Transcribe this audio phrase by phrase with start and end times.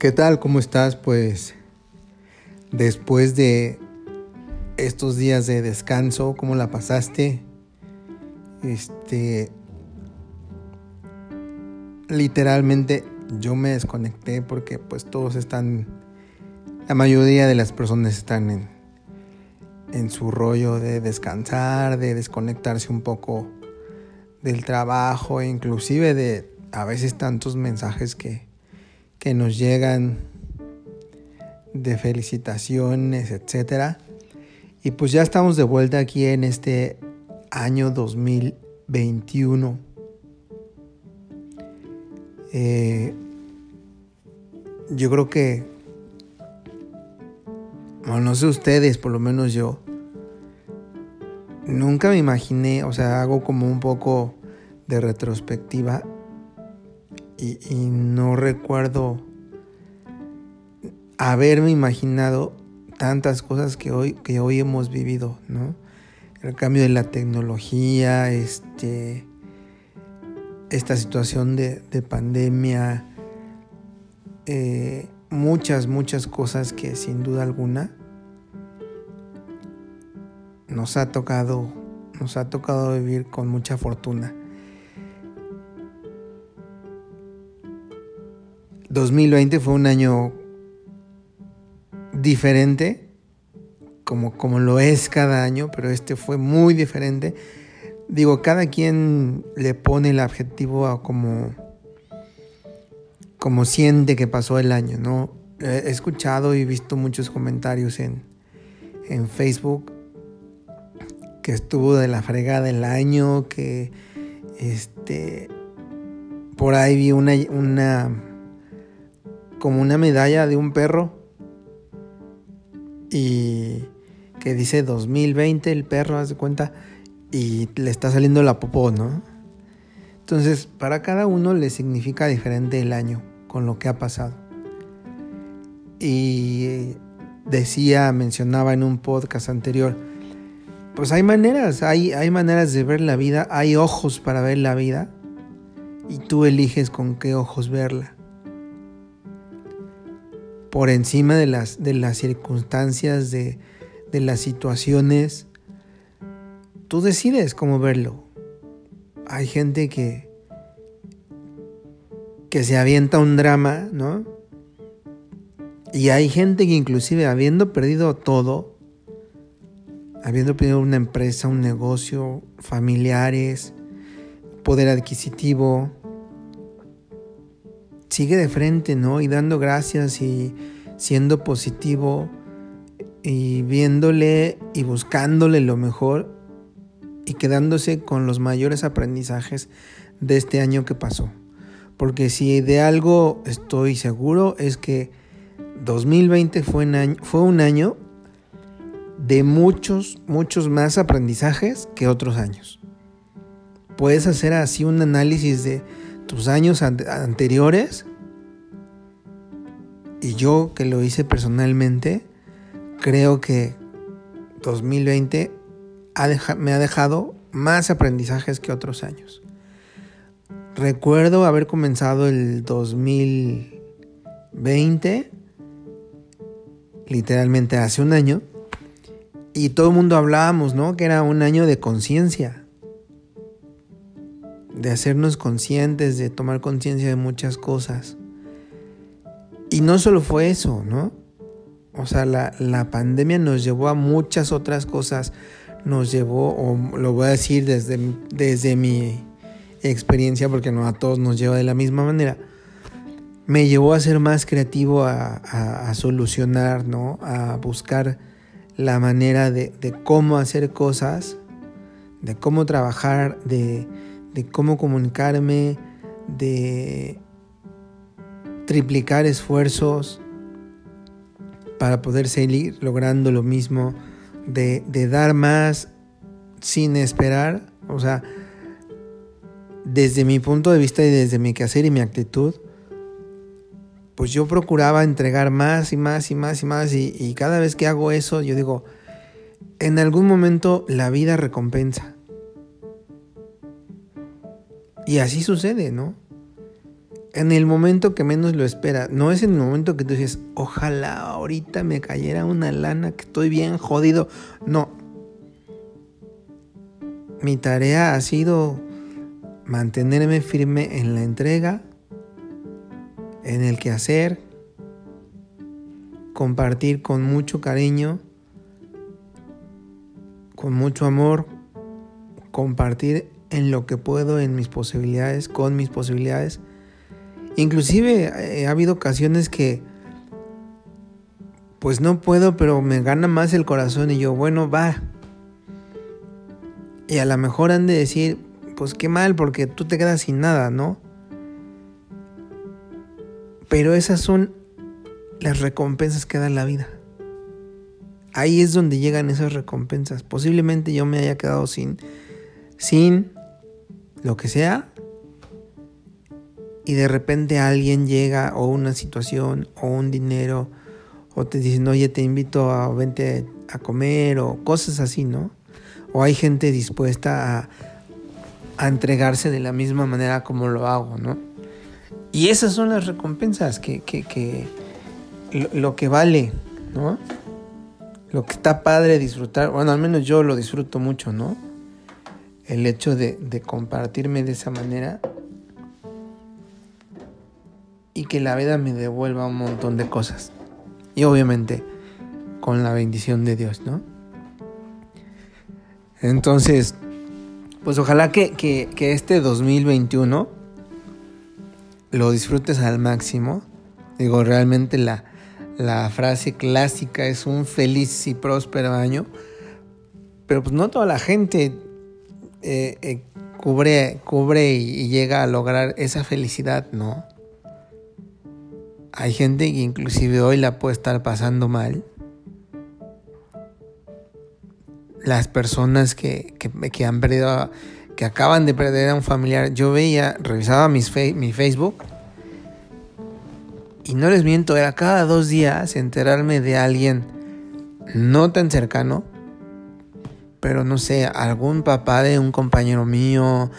[0.00, 0.38] ¿Qué tal?
[0.38, 0.96] ¿Cómo estás?
[0.96, 1.54] Pues
[2.72, 3.78] después de
[4.78, 7.42] estos días de descanso, ¿cómo la pasaste?
[8.62, 9.50] Este
[12.08, 13.04] literalmente
[13.40, 15.86] yo me desconecté porque pues todos están
[16.88, 18.70] la mayoría de las personas están en
[19.92, 23.50] en su rollo de descansar, de desconectarse un poco
[24.40, 28.49] del trabajo, inclusive de a veces tantos mensajes que
[29.20, 30.18] que nos llegan
[31.74, 33.98] de felicitaciones, etcétera.
[34.82, 36.98] Y pues ya estamos de vuelta aquí en este
[37.50, 39.78] año 2021.
[42.54, 43.14] Eh,
[44.88, 45.64] yo creo que,
[48.06, 49.80] bueno, no sé ustedes, por lo menos yo,
[51.66, 54.34] nunca me imaginé, o sea, hago como un poco
[54.88, 56.02] de retrospectiva
[57.40, 59.20] y, no recuerdo
[61.16, 62.52] haberme imaginado
[62.98, 65.74] tantas cosas que hoy, que hoy hemos vivido, ¿no?
[66.42, 69.26] El cambio de la tecnología, este,
[70.70, 73.06] esta situación de, pandemia,
[74.46, 77.94] eh, muchas, muchas cosas que sin duda alguna
[80.68, 81.72] nos ha tocado,
[82.18, 84.34] nos ha tocado vivir con mucha fortuna.
[88.90, 90.32] 2020 fue un año
[92.12, 93.08] diferente,
[94.02, 97.34] como, como lo es cada año, pero este fue muy diferente.
[98.08, 101.54] Digo, cada quien le pone el adjetivo a como,
[103.38, 105.30] como siente que pasó el año, ¿no?
[105.60, 108.22] He escuchado y visto muchos comentarios en,
[109.08, 109.92] en Facebook
[111.42, 113.92] que estuvo de la fregada el año, que
[114.58, 115.48] este
[116.56, 118.29] por ahí vi una, una
[119.60, 121.12] como una medalla de un perro
[123.10, 123.84] y
[124.40, 126.72] que dice 2020 el perro, hace cuenta,
[127.30, 129.22] y le está saliendo la popó, ¿no?
[130.18, 134.34] Entonces, para cada uno le significa diferente el año con lo que ha pasado.
[135.98, 136.94] Y
[137.44, 139.96] decía, mencionaba en un podcast anterior,
[140.94, 144.74] pues hay maneras, hay, hay maneras de ver la vida, hay ojos para ver la
[144.74, 145.10] vida
[146.08, 148.14] y tú eliges con qué ojos verla
[150.70, 153.58] por encima de las, de las circunstancias, de,
[154.12, 155.46] de las situaciones.
[156.88, 158.24] Tú decides cómo verlo.
[159.26, 160.28] Hay gente que,
[162.48, 164.24] que se avienta un drama, ¿no?
[165.92, 168.76] Y hay gente que inclusive habiendo perdido todo,
[170.22, 173.72] habiendo perdido una empresa, un negocio, familiares,
[174.62, 175.90] poder adquisitivo,
[178.10, 179.20] sigue de frente, ¿no?
[179.20, 180.54] Y dando gracias y
[180.96, 182.28] siendo positivo
[183.22, 186.34] y viéndole y buscándole lo mejor
[187.24, 189.68] y quedándose con los mayores aprendizajes
[190.20, 191.30] de este año que pasó.
[191.96, 195.10] Porque si de algo estoy seguro es que
[195.84, 197.96] 2020 fue un año, fue un año
[199.18, 202.80] de muchos, muchos más aprendizajes que otros años.
[203.96, 205.82] Puedes hacer así un análisis de
[206.30, 208.06] tus años anteriores.
[210.22, 212.24] Y yo que lo hice personalmente,
[213.00, 213.74] creo que
[214.62, 215.50] 2020
[216.56, 219.42] me ha dejado más aprendizajes que otros años.
[220.76, 225.32] Recuerdo haber comenzado el 2020,
[227.08, 228.40] literalmente hace un año,
[229.52, 230.96] y todo el mundo hablábamos, ¿no?
[230.96, 232.60] Que era un año de conciencia
[234.74, 238.16] de hacernos conscientes, de tomar conciencia de muchas cosas.
[239.70, 241.12] Y no solo fue eso, ¿no?
[241.94, 245.32] O sea, la, pandemia nos llevó a muchas otras cosas.
[245.84, 247.98] Nos llevó, o lo voy a decir desde,
[248.34, 249.20] desde mi
[249.82, 252.36] experiencia, porque no a todos nos lleva de la misma manera.
[253.46, 257.18] Me llevó a ser más creativo, a, solucionar, ¿no?
[257.22, 258.18] A buscar
[258.76, 261.36] la manera de, de cómo hacer cosas,
[262.22, 263.88] de cómo trabajar, de,
[264.34, 265.78] de cómo comunicarme,
[266.26, 267.18] de
[268.66, 270.20] triplicar esfuerzos
[271.78, 273.94] para poder seguir logrando lo mismo,
[274.46, 275.88] de, dar más
[276.60, 278.22] sin esperar, o sea,
[279.84, 282.54] desde mi punto de vista y desde mi quehacer y mi actitud,
[284.14, 287.74] pues yo procuraba entregar más y más y más y más y, y cada vez
[287.74, 288.84] que hago eso yo digo,
[289.78, 292.14] en algún momento la vida recompensa.
[295.10, 296.14] Y así sucede, ¿no?
[297.32, 299.08] en el momento que menos lo espera.
[299.10, 303.22] No es en el momento que tú dices, ojalá ahorita me cayera una lana, que
[303.22, 304.28] estoy bien jodido.
[304.64, 304.88] No.
[307.42, 308.78] Mi tarea ha sido
[309.64, 311.82] mantenerme firme en la entrega,
[313.42, 314.38] en el quehacer,
[316.34, 318.20] compartir con mucho cariño,
[320.54, 321.46] con mucho amor,
[322.52, 326.60] compartir en lo que puedo, en mis posibilidades, con mis posibilidades
[327.56, 329.82] Inclusive eh, ha habido ocasiones que
[331.78, 335.02] pues no puedo, pero me gana más el corazón y yo, bueno, va.
[337.08, 338.38] Y a lo mejor han de decir,
[338.76, 340.98] pues qué mal, porque tú te quedas sin nada, ¿no?
[343.68, 344.52] Pero esas son
[345.40, 346.88] las recompensas que da la vida.
[348.34, 350.22] Ahí es donde llegan esas recompensas.
[350.22, 351.96] Posiblemente yo me haya quedado sin,
[352.76, 353.32] sin
[354.22, 354.88] lo que sea,
[356.84, 360.68] y de repente alguien llega o una situación o un dinero
[361.34, 365.50] o te dicen, oye, te invito a vente a comer o cosas así, ¿no?
[366.12, 367.68] O hay gente dispuesta a,
[368.76, 371.38] a entregarse de la misma manera como lo hago, ¿no?
[372.32, 374.66] Y esas son las recompensas que, que, que
[375.72, 376.52] lo, que vale,
[376.94, 377.18] ¿no?
[378.32, 381.56] Lo que está padre disfrutar, bueno, al menos yo lo disfruto mucho, ¿no?
[382.70, 385.20] El hecho de, de compartirme de esa manera
[388.14, 390.52] y que la vida me devuelva un montón de cosas.
[391.14, 391.84] Y obviamente
[392.60, 394.00] con la bendición de Dios, ¿no?
[396.20, 396.94] Entonces,
[397.82, 400.48] pues ojalá que, que, este 2021
[402.10, 403.62] lo disfrutes al máximo.
[404.18, 405.24] Digo, realmente la,
[405.78, 409.24] la frase clásica es un feliz y próspero año.
[410.46, 411.72] Pero pues no toda la gente
[412.62, 413.22] eh, eh,
[413.56, 417.24] cubre, cubre y llega a lograr esa felicidad, ¿no?
[419.12, 422.04] Hay gente que inclusive hoy la puede estar pasando mal.
[425.22, 426.54] Las personas que,
[426.92, 427.70] que, han perdido,
[428.16, 429.74] que acaban de perder a un familiar.
[429.74, 432.04] Yo veía, revisaba mis mi Facebook
[434.10, 437.24] y no les miento, era cada dos días enterarme de alguien
[438.12, 439.22] no tan cercano,
[440.60, 443.70] pero no sé, algún papá de un compañero mío,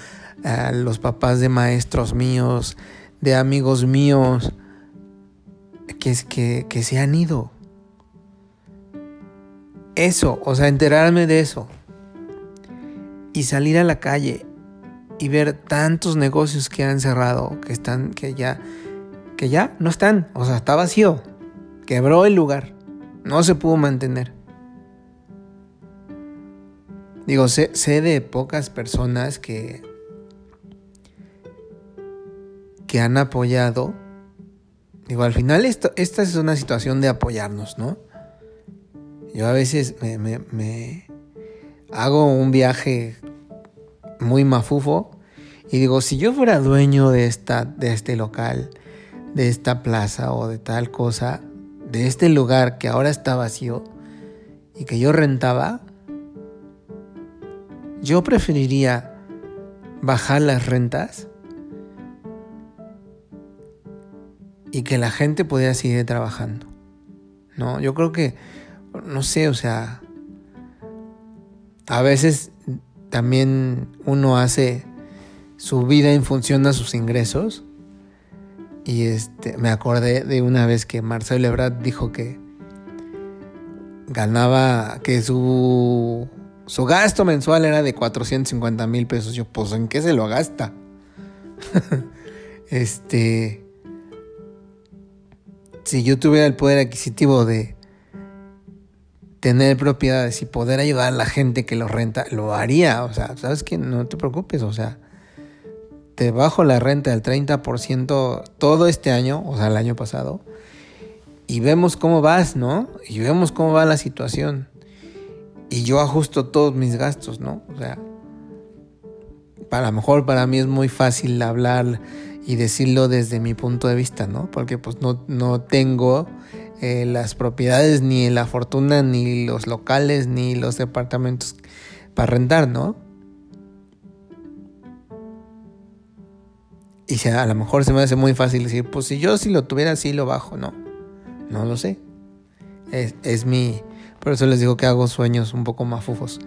[0.73, 2.77] los papás de maestros míos,
[3.21, 4.53] de amigos míos,
[5.99, 7.51] que, que, se han ido.
[9.95, 11.67] Eso, o sea, enterarme de eso.
[13.33, 14.45] Y salir a la calle
[15.19, 18.59] y ver tantos negocios que han cerrado, que están, que ya,
[19.37, 20.29] que ya no están.
[20.33, 21.21] O sea, está vacío.
[21.85, 22.73] Quebró el lugar.
[23.23, 24.40] No se pudo mantener.
[27.31, 29.81] Digo, sé, sé de pocas personas que,
[32.87, 33.93] que han apoyado
[35.07, 37.97] Digo, al final esto, esta es una situación de apoyarnos, ¿no?
[39.33, 41.05] Yo a veces me,
[41.91, 43.17] hago un viaje
[44.21, 45.11] muy mafufo
[45.69, 48.69] y digo, si yo fuera dueño de, esta, de este local,
[49.33, 51.41] de esta plaza o de tal cosa,
[51.91, 53.83] de este lugar que ahora está vacío
[54.75, 55.81] y que yo rentaba,
[58.01, 59.15] yo preferiría
[60.01, 61.27] bajar las rentas
[64.71, 66.67] y que la gente pudiera seguir trabajando.
[67.57, 68.35] No, yo creo que,
[69.05, 70.01] no sé, o sea,
[71.87, 72.51] a veces
[73.09, 74.85] también uno hace
[75.57, 77.63] su vida en función a sus ingresos.
[78.83, 82.39] Y este, me acordé de una vez que Marcelo Ebrard dijo que
[84.07, 86.27] ganaba, que su,
[86.65, 89.33] su gasto mensual era de 450 mil pesos.
[89.33, 90.73] Yo, pues, ¿en qué se lo gasta?
[92.69, 93.65] este,
[95.83, 97.75] si yo tuviera el poder adquisitivo de
[99.41, 103.03] tener propiedades y poder ayudar a la gente que lo renta, lo haría.
[103.03, 103.77] O sea, ¿sabes qué?
[103.77, 104.99] No te preocupes, o sea,
[106.15, 110.41] te bajo la renta del 30% todo este año, o sea, el año pasado,
[111.47, 112.87] y vemos cómo vas, ¿no?
[113.09, 114.69] Y vemos cómo va la situación.
[115.71, 117.63] Y yo ajusto todos mis gastos, ¿no?
[117.73, 117.97] O sea,
[119.69, 122.01] para lo mejor para mí es muy fácil hablar
[122.45, 124.51] y decirlo desde mi punto de vista, ¿no?
[124.51, 126.27] Porque pues no, no tengo
[126.81, 131.55] eh, las propiedades, ni la fortuna, ni los locales, ni los departamentos
[132.15, 132.97] para rentar, ¿no?
[137.07, 139.63] Y a lo mejor se me hace muy fácil decir, pues si yo si lo
[139.63, 140.73] tuviera así lo bajo, no,
[141.49, 141.97] no lo sé.
[142.91, 143.81] Es, es mi,
[144.19, 146.39] por eso les digo que hago sueños un poco mafufos.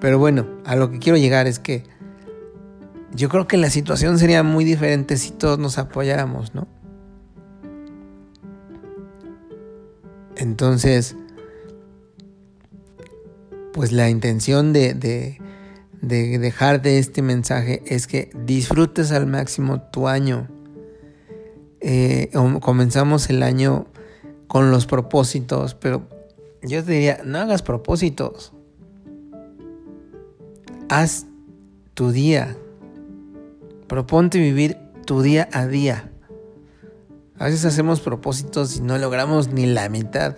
[0.00, 1.84] Pero bueno, a lo que quiero llegar es que
[3.14, 6.68] yo creo que la situación sería muy diferente si todos nos apoyáramos, ¿no?
[10.36, 11.16] Entonces,
[13.72, 15.38] pues la intención de, de,
[16.00, 20.48] de dejar de este mensaje es que disfrutes al máximo tu año.
[21.80, 22.30] Eh,
[22.60, 23.86] comenzamos el año
[24.48, 26.02] con los propósitos, pero
[26.62, 28.52] yo te diría, no hagas propósitos.
[30.88, 31.26] Haz
[31.94, 32.56] tu día.
[33.86, 36.10] Proponte vivir tu día a día.
[37.38, 40.36] A veces hacemos propósitos y no logramos ni la mitad.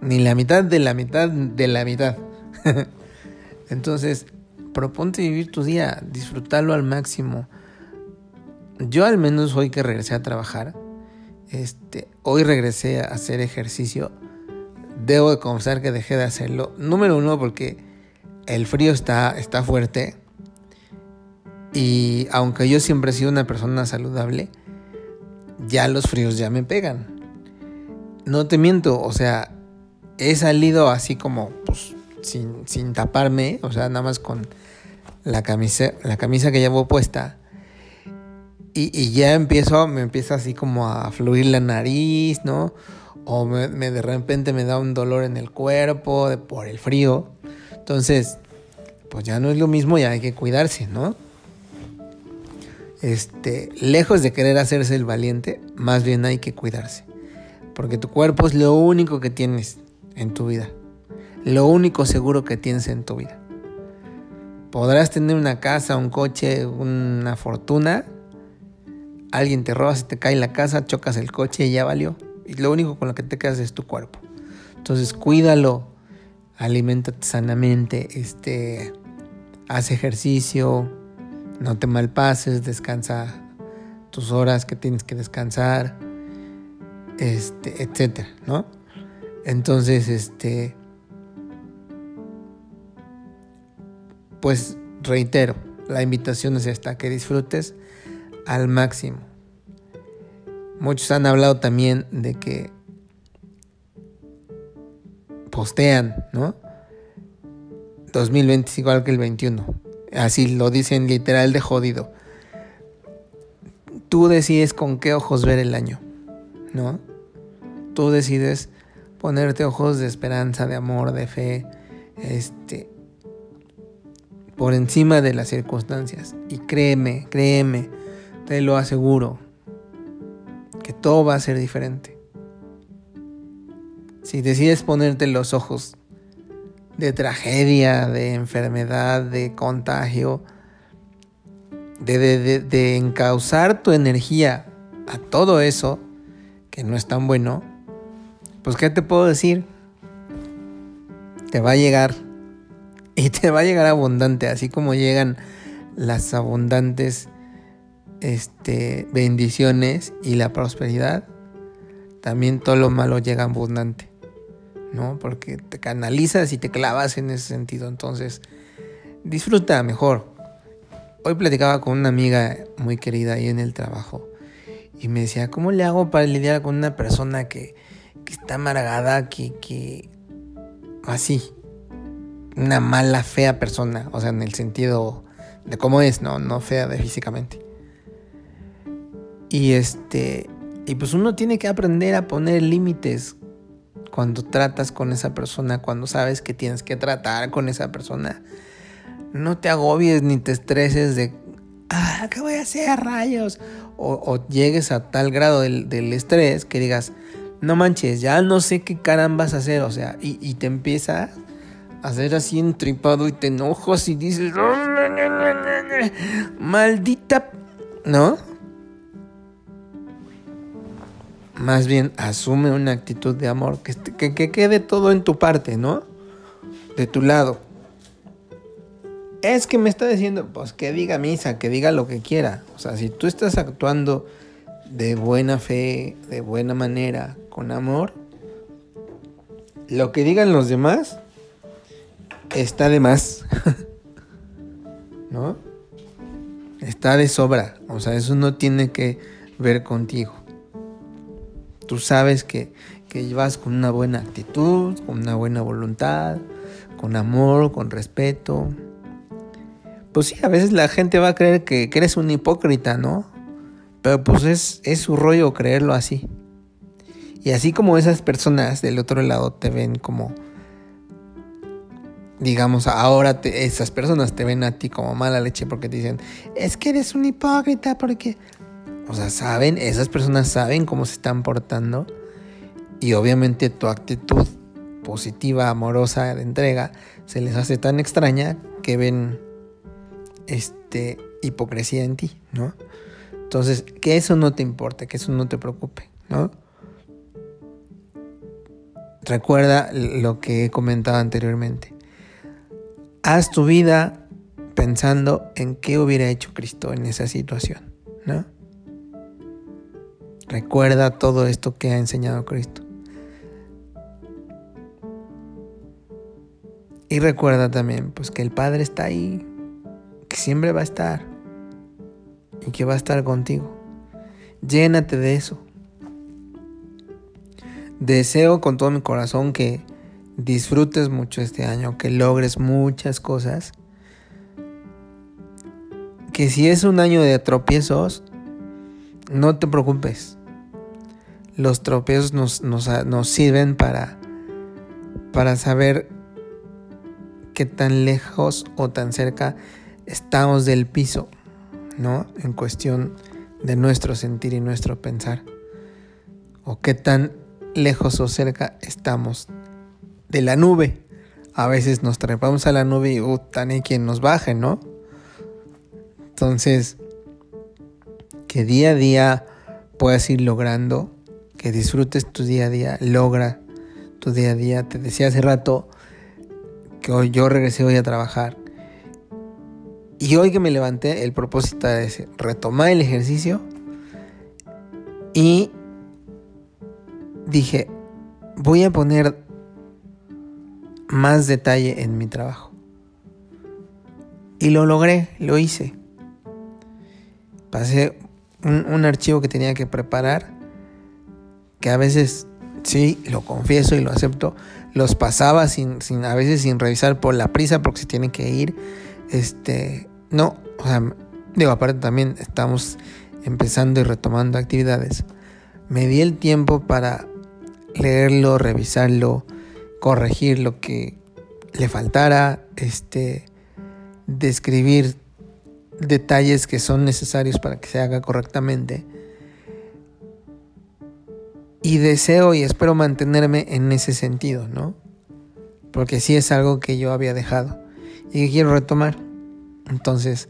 [0.00, 2.16] Ni la mitad de la mitad de la mitad.
[3.68, 4.26] Entonces,
[4.72, 7.48] proponte vivir tu día, disfrutarlo al máximo.
[8.78, 10.74] Yo al menos hoy que regresé a trabajar,
[11.50, 14.10] este, hoy regresé a hacer ejercicio.
[15.04, 16.72] Debo de confesar que dejé de hacerlo.
[16.78, 17.76] Número uno, porque
[18.46, 20.16] el frío está, está fuerte.
[21.72, 24.48] Y aunque yo siempre he sido una persona saludable,
[25.68, 27.06] ya los fríos ya me pegan.
[28.24, 29.52] No te miento, o sea,
[30.18, 34.46] he salido así como pues, sin, sin taparme, o sea, nada más con
[35.24, 37.36] la camisa, la camisa que llevo puesta.
[38.78, 42.74] Y, ya empiezo, me empieza así como a fluir la nariz, ¿no?
[43.24, 47.26] O me, de repente me da un dolor en el cuerpo por el frío.
[47.72, 48.36] Entonces,
[49.10, 51.16] pues ya no es lo mismo, ya hay que cuidarse, ¿no?
[53.00, 57.04] Este, lejos de querer hacerse el valiente, más bien hay que cuidarse.
[57.74, 59.78] Porque tu cuerpo es lo único que tienes
[60.16, 60.68] en tu vida.
[61.44, 63.38] Lo único seguro que tienes en tu vida.
[64.70, 68.04] Podrás tener una casa, un coche, una fortuna,
[69.32, 72.16] alguien te roba, se te cae la casa, chocas el coche y ya valió.
[72.44, 74.20] Y lo único con lo que te quedas es tu cuerpo.
[74.76, 75.88] Entonces cuídalo,
[76.56, 78.92] alimentate sanamente, este,
[79.68, 80.90] haz ejercicio,
[81.60, 83.42] no te malpases, descansa
[84.10, 85.98] tus horas que tienes que descansar,
[87.18, 88.66] este, etcétera, ¿no?
[89.44, 90.74] Entonces, este,
[94.40, 95.54] pues reitero,
[95.88, 97.74] la invitación es esta, que disfrutes
[98.46, 99.18] al máximo.
[100.80, 102.70] Muchos han hablado también de que
[105.50, 106.54] postean, ¿no?
[108.12, 109.64] 2020 es igual que el 21.
[110.12, 112.12] Así lo dicen literal de jodido.
[114.08, 116.00] Tú decides con qué ojos ver el año,
[116.72, 116.98] ¿no?
[117.94, 118.68] Tú decides
[119.18, 121.66] ponerte ojos de esperanza, de amor, de fe,
[122.22, 122.88] este,
[124.56, 126.34] por encima de las circunstancias.
[126.48, 127.90] Y créeme, créeme,
[128.46, 129.38] te lo aseguro,
[130.82, 132.16] que todo va a ser diferente.
[134.22, 135.96] Si decides ponerte los ojos
[136.96, 140.42] de tragedia, de enfermedad, de contagio,
[142.00, 144.66] de, de, de, encauzar tu energía
[145.06, 145.98] a todo eso,
[146.70, 147.62] que no es tan bueno,
[148.62, 149.64] pues ¿qué te puedo decir?
[151.50, 152.14] Te va a llegar
[153.14, 155.36] y te va a llegar abundante, así como llegan
[155.96, 157.28] las abundantes
[158.20, 161.28] este, bendiciones y la prosperidad,
[162.20, 164.08] también todo lo malo llega abundante,
[164.92, 165.18] ¿no?
[165.18, 168.42] Porque te canalizas y te clavas en ese sentido, entonces
[169.24, 170.34] disfruta mejor.
[171.24, 174.28] Hoy platicaba con una amiga muy querida ahí en el trabajo
[174.98, 177.74] y me decía, ¿cómo le hago para lidiar con una persona que,
[178.24, 180.08] que está amargada, que, que
[181.04, 181.42] así,
[182.56, 185.24] una mala, fea persona, o sea, en el sentido
[185.64, 187.65] de cómo es, no, no fea de físicamente.
[189.48, 190.48] Y este,
[190.86, 193.36] y pues uno tiene que aprender a poner límites
[194.10, 198.42] cuando tratas con esa persona, cuando sabes que tienes que tratar con esa persona.
[199.32, 201.34] No te agobies ni te estreses de,
[201.90, 203.60] ah, ¿qué voy a hacer, rayos?
[203.98, 207.12] O, llegues a tal grado del, estrés que digas,
[207.60, 211.30] no manches, ya no sé qué carambas hacer, o sea, y, te empieza
[212.02, 214.52] a hacer así entripado y te enojas y dices,
[216.58, 217.50] maldita,
[218.04, 218.38] ¿no?
[221.58, 226.02] Más bien asume una actitud de amor, que, que, quede todo en tu parte, ¿no?
[226.96, 227.60] De tu lado.
[229.42, 232.62] Es que me está diciendo, pues que diga misa, que diga lo que quiera.
[232.74, 234.26] O sea, si tú estás actuando
[234.90, 238.12] de buena fe, de buena manera, con amor,
[239.88, 241.18] lo que digan los demás
[242.54, 243.44] está de más.
[245.30, 245.56] ¿No?
[246.80, 247.76] Está de sobra.
[247.88, 249.18] O sea, eso no tiene que
[249.58, 250.45] ver contigo.
[251.86, 252.72] Tú sabes que,
[253.08, 256.38] que vas con una buena actitud, con una buena voluntad,
[256.96, 258.68] con amor, con respeto.
[260.12, 263.26] pues sí, a veces la gente va a creer que, eres un hipócrita, ¿no?
[264.02, 266.28] Pero pues es, es su rollo creerlo así.
[267.42, 270.34] Y así como esas personas del otro lado te ven como,
[272.40, 276.18] digamos, ahora esas personas te ven a ti como mala leche porque te dicen,
[276.56, 278.36] es que eres un hipócrita porque...
[279.08, 282.06] O sea, saben, esas personas saben cómo se están portando
[283.00, 284.46] y obviamente tu actitud
[285.04, 286.90] positiva, amorosa, de entrega,
[287.26, 289.38] se les hace tan extraña que ven
[290.48, 292.74] este, hipocresía en ti, ¿no?
[293.32, 296.50] Entonces, que eso no te importe, que eso no te preocupe, ¿no?
[299.22, 301.94] Recuerda lo que he comentado anteriormente.
[303.22, 304.26] Haz tu vida
[304.74, 307.94] pensando en qué hubiera hecho Cristo en esa situación,
[308.24, 308.44] ¿no?
[310.56, 312.80] Recuerda todo esto que ha enseñado Cristo.
[317.08, 319.46] Y recuerda también pues que el Padre está ahí
[320.36, 321.22] siempre va a estar
[322.66, 323.74] y que va a estar contigo.
[324.66, 325.58] Llénate de eso.
[328.00, 329.80] Deseo con todo mi corazón que
[330.36, 333.72] disfrutes mucho este año, que logres muchas cosas.
[336.32, 338.22] Que si es un año de tropiezos,
[339.30, 340.35] no te preocupes.
[341.56, 344.18] Los tropiezos nos, nos sirven para,
[345.32, 346.08] para saber
[347.54, 349.56] qué tan lejos o tan cerca
[350.04, 351.28] estamos del piso,
[351.96, 352.26] ¿no?
[352.42, 353.14] En cuestión
[353.62, 355.42] de nuestro sentir y nuestro pensar.
[356.64, 357.32] O qué tan
[357.74, 359.48] lejos o cerca estamos
[360.28, 361.02] de la nube.
[361.54, 364.78] A veces nos trepamos a la nube y uh, tan hay quien nos baje, ¿no?
[366.28, 366.98] Entonces,
[368.46, 369.46] que día a día
[369.98, 371.15] puedas ir logrando,
[371.56, 373.60] que disfrutes tu día a día, logra
[374.18, 374.88] tu día a día.
[374.88, 375.88] Te decía hace rato
[377.00, 378.56] que hoy yo regresé hoy a trabajar
[380.18, 383.60] y hoy que me levanté, el propósito es retomar el ejercicio
[385.34, 385.70] y
[387.46, 387.88] dije,
[388.56, 389.36] voy a poner
[391.08, 392.72] más detalle en mi trabajo.
[394.58, 395.94] Y lo logré, lo hice.
[397.70, 398.18] Pasé
[398.64, 400.55] un, archivo que tenía que preparar,
[401.86, 402.48] que a veces,
[402.82, 404.56] sí, lo confieso y lo acepto,
[404.92, 408.48] los pasaba sin, sin, a veces sin revisar por la prisa porque se tienen que
[408.50, 408.74] ir
[409.30, 411.00] este, no, o sea,
[411.54, 412.98] digo, aparte también estamos
[413.44, 415.22] empezando y retomando actividades.
[415.88, 417.28] Me di el tiempo para
[417.94, 419.46] leerlo, revisarlo,
[420.00, 421.16] corregir lo que
[421.72, 423.44] le faltara, este,
[424.26, 425.14] describir
[426.00, 429.06] detalles que son necesarios para que se haga correctamente.
[431.86, 434.96] Y deseo y espero mantenerme en ese sentido, ¿no?
[435.92, 437.78] Porque sí es algo que yo había dejado
[438.32, 439.16] y que quiero retomar.
[439.88, 440.48] Entonces,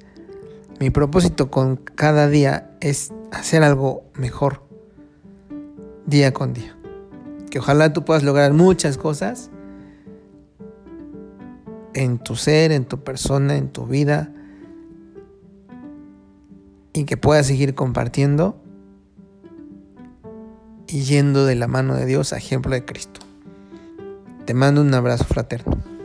[0.81, 4.63] mi propósito con cada día es hacer algo mejor
[6.07, 6.75] día con día.
[7.51, 9.51] Que ojalá tú puedas lograr muchas cosas
[11.93, 14.33] en tu ser, en tu persona, en tu vida
[16.95, 18.59] y que puedas seguir compartiendo
[20.89, 23.21] y yendo de la mano de Dios a ejemplo de Cristo.
[24.45, 25.96] Te mando un abrazo fraterno.